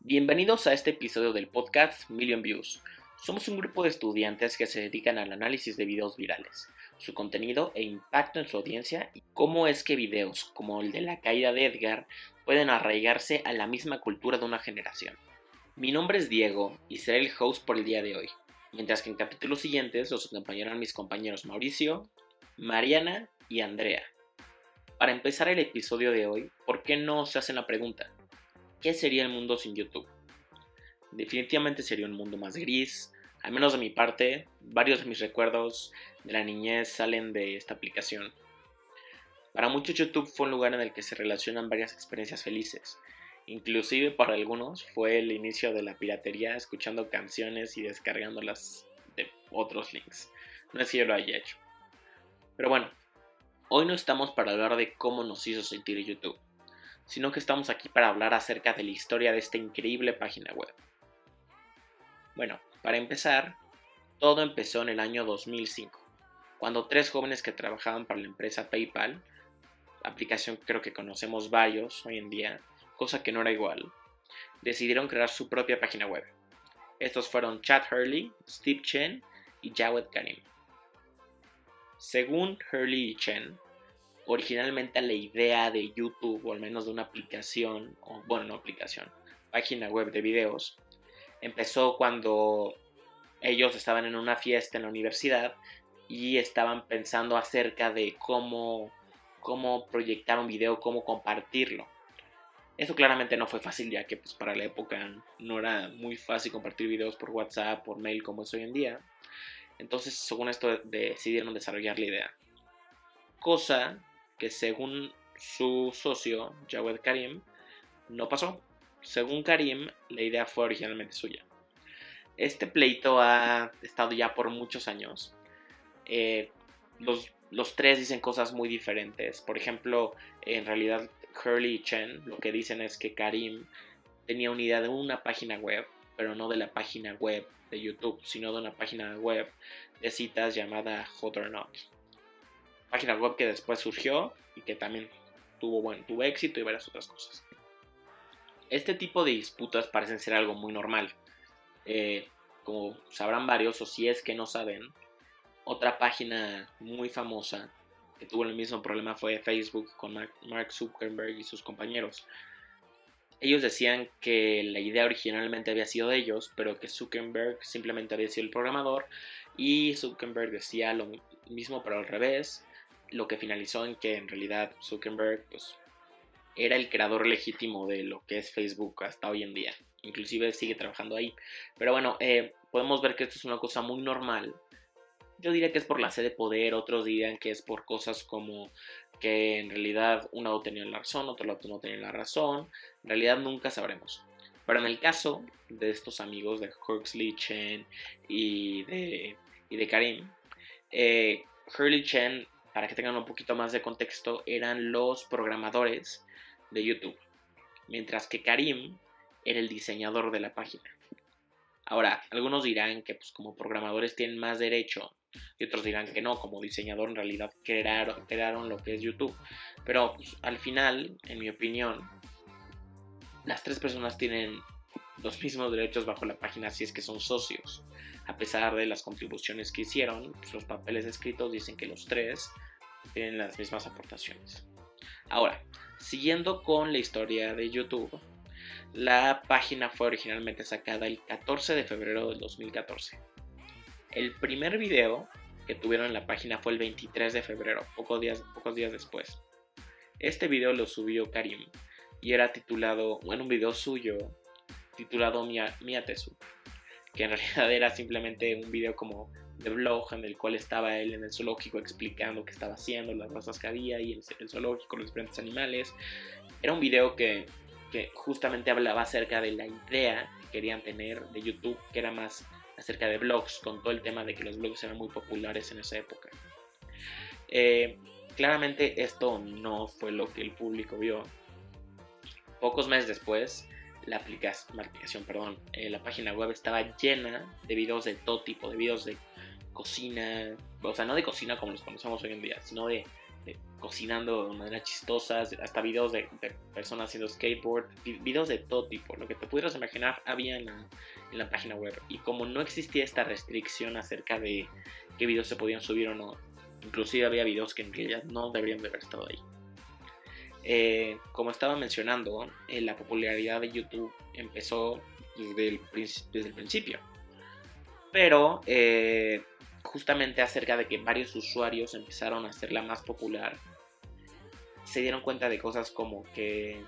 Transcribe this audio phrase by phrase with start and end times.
[0.00, 2.82] Bienvenidos a este episodio del podcast Million Views.
[3.22, 7.72] Somos un grupo de estudiantes que se dedican al análisis de videos virales, su contenido
[7.74, 11.52] e impacto en su audiencia y cómo es que videos como el de la caída
[11.52, 12.06] de Edgar
[12.46, 15.14] pueden arraigarse a la misma cultura de una generación.
[15.76, 18.30] Mi nombre es Diego y seré el host por el día de hoy,
[18.72, 22.08] mientras que en capítulos siguientes los acompañarán mis compañeros Mauricio,
[22.56, 24.02] Mariana y Andrea.
[24.98, 28.10] Para empezar el episodio de hoy, ¿por qué no se hacen la pregunta?
[28.80, 30.06] ¿qué sería el mundo sin YouTube?
[31.12, 33.12] Definitivamente sería un mundo más gris,
[33.42, 35.92] al menos de mi parte, varios de mis recuerdos
[36.24, 38.32] de la niñez salen de esta aplicación.
[39.52, 42.98] Para muchos YouTube fue un lugar en el que se relacionan varias experiencias felices.
[43.48, 49.92] Inclusive para algunos fue el inicio de la piratería escuchando canciones y descargándolas de otros
[49.92, 50.30] links.
[50.72, 51.56] No es que yo lo haya hecho.
[52.56, 52.90] Pero bueno,
[53.68, 56.38] hoy no estamos para hablar de cómo nos hizo sentir YouTube
[57.08, 60.72] sino que estamos aquí para hablar acerca de la historia de esta increíble página web.
[62.36, 63.56] Bueno, para empezar,
[64.18, 66.06] todo empezó en el año 2005,
[66.58, 69.22] cuando tres jóvenes que trabajaban para la empresa PayPal,
[70.04, 72.60] aplicación que creo que conocemos varios hoy en día,
[72.98, 73.90] cosa que no era igual,
[74.60, 76.24] decidieron crear su propia página web.
[76.98, 79.22] Estos fueron Chad Hurley, Steve Chen
[79.62, 80.42] y Jawed Karim.
[81.96, 83.56] Según Hurley y Chen,
[84.26, 89.10] originalmente la idea de YouTube, o al menos de una aplicación, o bueno, no aplicación,
[89.52, 90.76] página web de videos,
[91.40, 92.74] empezó cuando
[93.40, 95.54] ellos estaban en una fiesta en la universidad
[96.08, 98.90] y estaban pensando acerca de cómo,
[99.38, 101.86] cómo proyectar un video, cómo compartirlo.
[102.78, 106.52] Eso claramente no fue fácil ya que pues, para la época no era muy fácil
[106.52, 109.00] compartir videos por WhatsApp, por mail como es hoy en día.
[109.78, 112.34] Entonces, según esto, decidieron desarrollar la idea.
[113.40, 113.98] Cosa
[114.38, 117.40] que según su socio, Jawed Karim,
[118.08, 118.60] no pasó.
[119.00, 121.44] Según Karim, la idea fue originalmente suya.
[122.36, 125.34] Este pleito ha estado ya por muchos años.
[126.06, 126.50] Eh,
[127.00, 129.40] los, los, tres dicen cosas muy diferentes.
[129.40, 131.10] Por ejemplo, en realidad
[131.44, 133.66] Hurley y Chen lo que dicen es que Karim
[134.26, 138.20] tenía una idea de una página web, pero no de la página web de YouTube,
[138.24, 139.50] sino de una página web
[140.00, 141.70] de citas llamada Hot or Not
[142.90, 145.08] página web que después surgió y que también
[145.60, 147.44] tuvo, bueno, tuvo éxito y varias otras cosas.
[148.70, 151.14] Este tipo de disputas parecen ser algo muy normal.
[151.84, 152.28] Eh,
[152.64, 154.82] como sabrán varios, o si es que no saben,
[155.64, 157.72] otra página muy famosa
[158.18, 162.26] que tuvo el mismo problema fue Facebook con Mark Zuckerberg y sus compañeros.
[163.40, 168.28] Ellos decían que la idea originalmente había sido de ellos, pero que Zuckerberg simplemente había
[168.28, 169.06] sido el programador
[169.56, 171.08] y Zuckerberg decía lo
[171.48, 172.64] mismo pero al revés
[173.10, 175.76] lo que finalizó en que en realidad Zuckerberg pues,
[176.56, 179.72] era el creador legítimo de lo que es Facebook hasta hoy en día.
[180.02, 181.34] Inclusive sigue trabajando ahí.
[181.78, 184.54] Pero bueno, eh, podemos ver que esto es una cosa muy normal.
[185.38, 188.24] Yo diría que es por la sed de poder, otros dirían que es por cosas
[188.24, 188.70] como
[189.20, 192.68] que en realidad uno lado tenía la razón, otro lado no tenía la razón.
[193.02, 194.22] En realidad nunca sabremos.
[194.66, 197.86] Pero en el caso de estos amigos de Huxley Chen
[198.28, 199.36] y de,
[199.70, 200.28] y de Karim,
[200.90, 201.44] eh,
[201.78, 206.24] Hurley Chen para que tengan un poquito más de contexto, eran los programadores
[206.70, 207.18] de YouTube,
[207.88, 208.96] mientras que Karim
[209.44, 210.84] era el diseñador de la página.
[211.86, 215.12] Ahora, algunos dirán que pues, como programadores tienen más derecho
[215.58, 219.36] y otros dirán que no, como diseñador en realidad crearon, lo que es YouTube.
[219.84, 222.00] Pero pues, al final, en mi opinión,
[223.44, 224.58] las tres personas tienen
[225.22, 227.82] los mismos derechos bajo la página si es que son socios.
[228.26, 232.50] A pesar de las contribuciones que hicieron, pues, los papeles escritos dicen que los tres
[233.14, 234.66] tienen las mismas aportaciones.
[235.30, 235.62] Ahora,
[235.98, 238.20] siguiendo con la historia de YouTube,
[238.92, 243.18] la página fue originalmente sacada el 14 de febrero del 2014.
[244.12, 245.28] El primer video
[245.66, 249.42] que tuvieron en la página fue el 23 de febrero, pocos días, pocos días después.
[250.18, 251.66] Este video lo subió Karim
[252.20, 254.16] y era titulado, bueno, un video suyo
[254.96, 256.34] titulado Mia, Tesu,
[257.14, 261.12] que en realidad era simplemente un video como de blog en el cual estaba él
[261.12, 264.96] en el zoológico explicando qué estaba haciendo, las razas que había y el, el zoológico,
[264.96, 265.94] los diferentes animales.
[266.62, 267.44] Era un video que,
[267.92, 272.46] que justamente hablaba acerca de la idea que querían tener de YouTube, que era más
[272.78, 275.80] acerca de blogs, con todo el tema de que los blogs eran muy populares en
[275.80, 276.30] esa época.
[277.48, 277.98] Eh,
[278.36, 281.24] claramente esto no fue lo que el público vio.
[282.60, 283.68] Pocos meses después,
[284.06, 288.70] la aplicación, aplicación, perdón, eh, la página web estaba llena de videos de todo tipo,
[288.70, 289.16] de videos de
[289.72, 293.04] cocina, o sea, no de cocina como los conocemos hoy en día, sino de,
[293.80, 296.28] cocinando de manera chistosa, hasta videos de,
[296.74, 300.66] personas haciendo skateboard, videos de todo tipo, lo que te pudieras imaginar había en
[301.32, 302.00] la, página web.
[302.08, 304.68] Y como no existía esta restricción acerca de
[305.16, 306.36] qué videos se podían subir o no,
[306.82, 309.38] inclusive había videos que en realidad no deberían de haber estado ahí.
[310.64, 315.00] Eh, como estaba mencionando, eh, la popularidad de YouTube empezó
[315.36, 316.98] desde el, desde el principio.
[318.12, 319.42] Pero eh,
[319.88, 323.56] justamente acerca de que varios usuarios empezaron a hacerla más popular,
[324.84, 326.82] se dieron cuenta de cosas como que,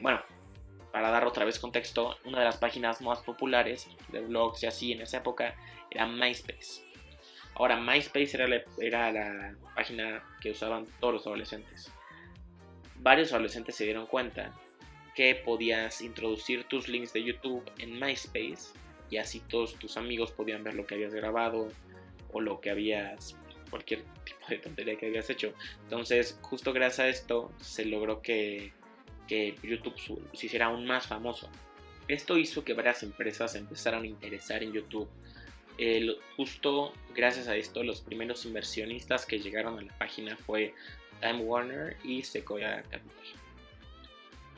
[0.00, 0.22] bueno,
[0.92, 4.92] para dar otra vez contexto, una de las páginas más populares de blogs y así
[4.92, 5.54] en esa época
[5.90, 6.82] era MySpace.
[7.54, 11.92] Ahora, MySpace era era la página que usaban todos los adolescentes
[13.00, 14.52] varios adolescentes se dieron cuenta
[15.14, 18.72] que podías introducir tus links de YouTube en MySpace
[19.10, 21.68] y así todos tus amigos podían ver lo que habías grabado
[22.32, 23.36] o lo que habías,
[23.70, 25.52] cualquier tipo de tontería que habías hecho.
[25.84, 28.72] Entonces, justo gracias a esto se logró que,
[29.28, 29.94] YouTube
[30.32, 31.50] se hiciera aún más famoso.
[32.08, 35.08] Esto hizo que varias empresas empezaran a interesar en YouTube.
[36.36, 40.74] justo gracias a esto, los primeros inversionistas que llegaron a la página fue
[41.20, 43.38] Time Warner y Sequoia Capital.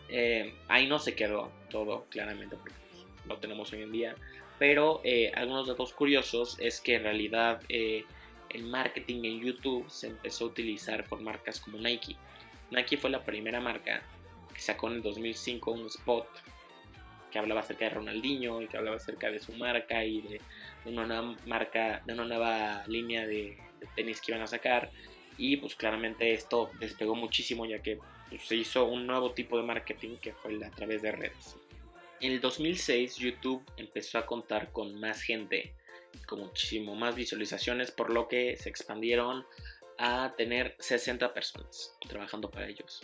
[0.09, 2.75] Eh, ahí no se quedó todo, claramente, porque
[3.27, 4.15] lo tenemos hoy en día.
[4.61, 8.05] Pero eh, algunos datos curiosos es que en realidad eh,
[8.51, 12.15] el marketing en YouTube se empezó a utilizar por marcas como Nike.
[12.71, 14.03] Nike fue la primera marca
[14.53, 16.29] que sacó en el 2005 un spot
[17.33, 20.43] que hablaba acerca de Ronaldinho y que hablaba acerca de su marca y de,
[20.85, 23.57] una nueva marca, de una nueva línea de
[23.97, 24.91] tenis que iban a sacar
[25.39, 27.99] y pues claramente esto despegó muchísimo ya que
[28.29, 31.57] pues, se hizo un nuevo tipo de marketing que fue a través de redes.
[32.21, 35.75] En el 2006 YouTube empezó a contar con más gente,
[36.27, 39.47] con muchísimo más visualizaciones, por lo que se expandieron
[39.97, 43.01] a tener 60 personas trabajando para ellos.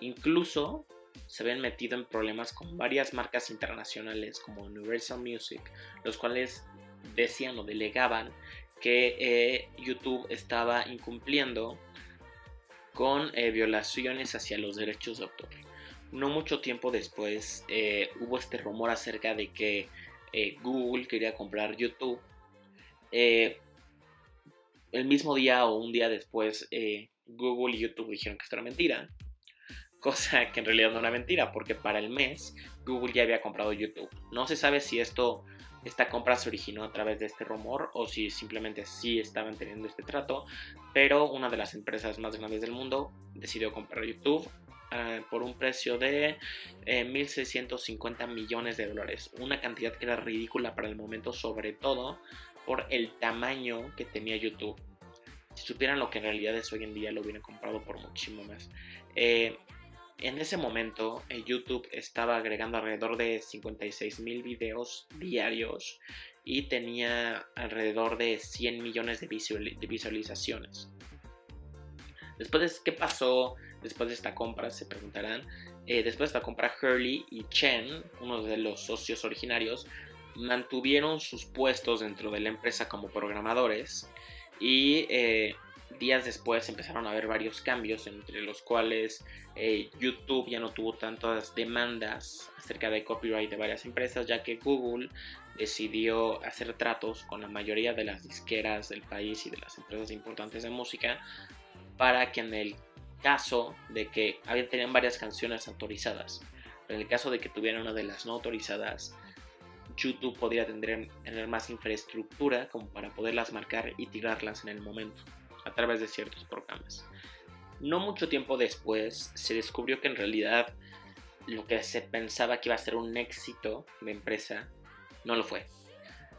[0.00, 0.86] Incluso
[1.26, 5.62] se habían metido en problemas con varias marcas internacionales como Universal Music,
[6.04, 6.62] los cuales
[7.14, 8.30] decían o delegaban
[8.82, 11.78] que eh, YouTube estaba incumpliendo
[12.92, 15.48] con eh, violaciones hacia los derechos de autor.
[16.12, 19.88] No mucho tiempo después eh, hubo este rumor acerca de que
[20.62, 22.20] Google quería comprar YouTube.
[23.10, 23.56] el
[24.92, 26.68] mismo día o un día después
[27.26, 29.08] Google y YouTube dijeron que esto era mentira.
[30.00, 32.54] Cosa que en realidad no era mentira porque para el mes
[32.84, 34.10] Google ya había comprado YouTube.
[34.30, 35.44] No se sabe si esto
[35.84, 39.86] esta compra se originó a través de este rumor o si simplemente sí estaban teniendo
[39.86, 40.44] este trato,
[40.92, 44.48] pero una de las empresas más grandes del mundo decidió comprar YouTube
[44.90, 46.38] eh, por un precio de
[46.86, 52.18] 1.650 eh, millones de dólares, una cantidad que era ridícula para el momento, sobre todo
[52.64, 54.80] por el tamaño que tenía YouTube.
[55.54, 58.44] Si supieran lo que en realidad es hoy en día, lo hubieran comprado por muchísimo
[58.44, 58.68] más.
[59.14, 59.56] Eh,
[60.18, 66.00] en ese momento, eh, YouTube estaba agregando alrededor de 56 mil videos diarios
[66.42, 70.88] y tenía alrededor de 100 millones de, visualizaciones.
[72.38, 73.56] Después de qué pasó
[73.86, 75.46] después de esta compra, se preguntarán.
[75.86, 79.86] Eh, después de esta compra, Hurley y Chen, uno de los socios originarios,
[80.34, 84.10] mantuvieron sus puestos dentro de la empresa como programadores
[84.60, 85.54] y eh,
[85.98, 89.24] días después empezaron a haber varios cambios, entre los cuales
[89.54, 94.56] eh, YouTube ya no tuvo tantas demandas acerca de copyright de varias empresas, ya que
[94.56, 95.08] Google
[95.56, 100.10] decidió hacer tratos con la mayoría de las disqueras del país y de las empresas
[100.10, 101.18] importantes de música
[101.96, 102.76] para que en el
[103.22, 106.40] caso de que habían tenían varias canciones autorizadas,
[106.88, 109.14] en el caso de que tuvieran una de las no autorizadas,
[109.96, 115.22] YouTube podría tener, tener más infraestructura como para poderlas marcar y tirarlas en el momento
[115.64, 117.06] a través de ciertos programas.
[117.80, 120.74] No mucho tiempo después se descubrió que en realidad
[121.46, 124.68] lo que se pensaba que iba a ser un éxito de empresa
[125.24, 125.66] no lo fue.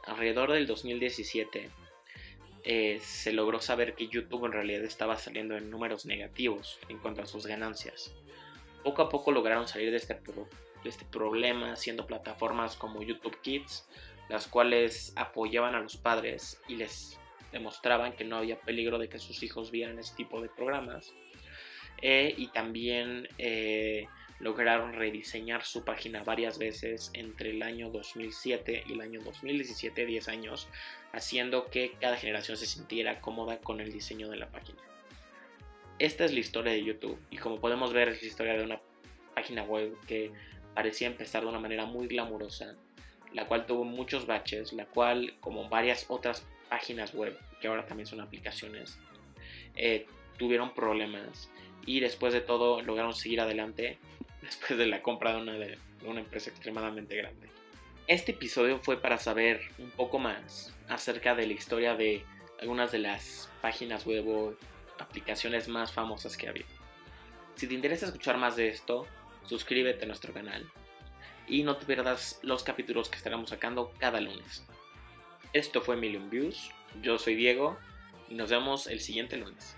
[0.06, 1.70] Alrededor del 2017
[2.70, 7.22] eh, se logró saber que YouTube en realidad estaba saliendo en números negativos en cuanto
[7.22, 8.14] a sus ganancias.
[8.84, 13.88] Poco a poco lograron salir de este, de este problema haciendo plataformas como YouTube Kids,
[14.28, 17.18] las cuales apoyaban a los padres y les
[17.54, 21.14] demostraban que no había peligro de que sus hijos vieran ese tipo de programas.
[22.02, 24.08] Eh, y también eh,
[24.40, 30.28] lograron rediseñar su página varias veces entre el año 2007 y el año 2017, 10
[30.28, 30.68] años,
[31.12, 34.80] haciendo que cada generación se sintiera cómoda con el diseño de la página.
[36.00, 38.80] Esta es la historia de YouTube y como podemos ver es la historia de una
[39.34, 40.32] página web que
[40.76, 42.76] parecía empezar de una manera muy glamurosa,
[43.34, 48.06] la cual tuvo muchos baches, la cual, como varias otras páginas web, que ahora también
[48.06, 49.00] son aplicaciones,
[49.76, 50.06] eh,
[50.38, 51.50] tuvieron problemas
[51.86, 53.98] y después de todo lograron seguir adelante
[54.42, 57.50] después de la compra de una, de una empresa extremadamente grande.
[58.08, 62.24] Este episodio fue para saber un poco más acerca de la historia de
[62.62, 64.56] algunas de las páginas web o
[65.00, 66.68] aplicaciones más famosas que ha habido.
[67.56, 69.08] Si te interesa escuchar más de esto,
[69.46, 70.70] suscríbete a nuestro canal
[71.48, 74.66] y no te pierdas los capítulos que estaremos sacando cada lunes.
[75.54, 77.78] Esto fue Million Views, yo soy Diego
[78.30, 79.77] y nos vemos el siguiente lunes.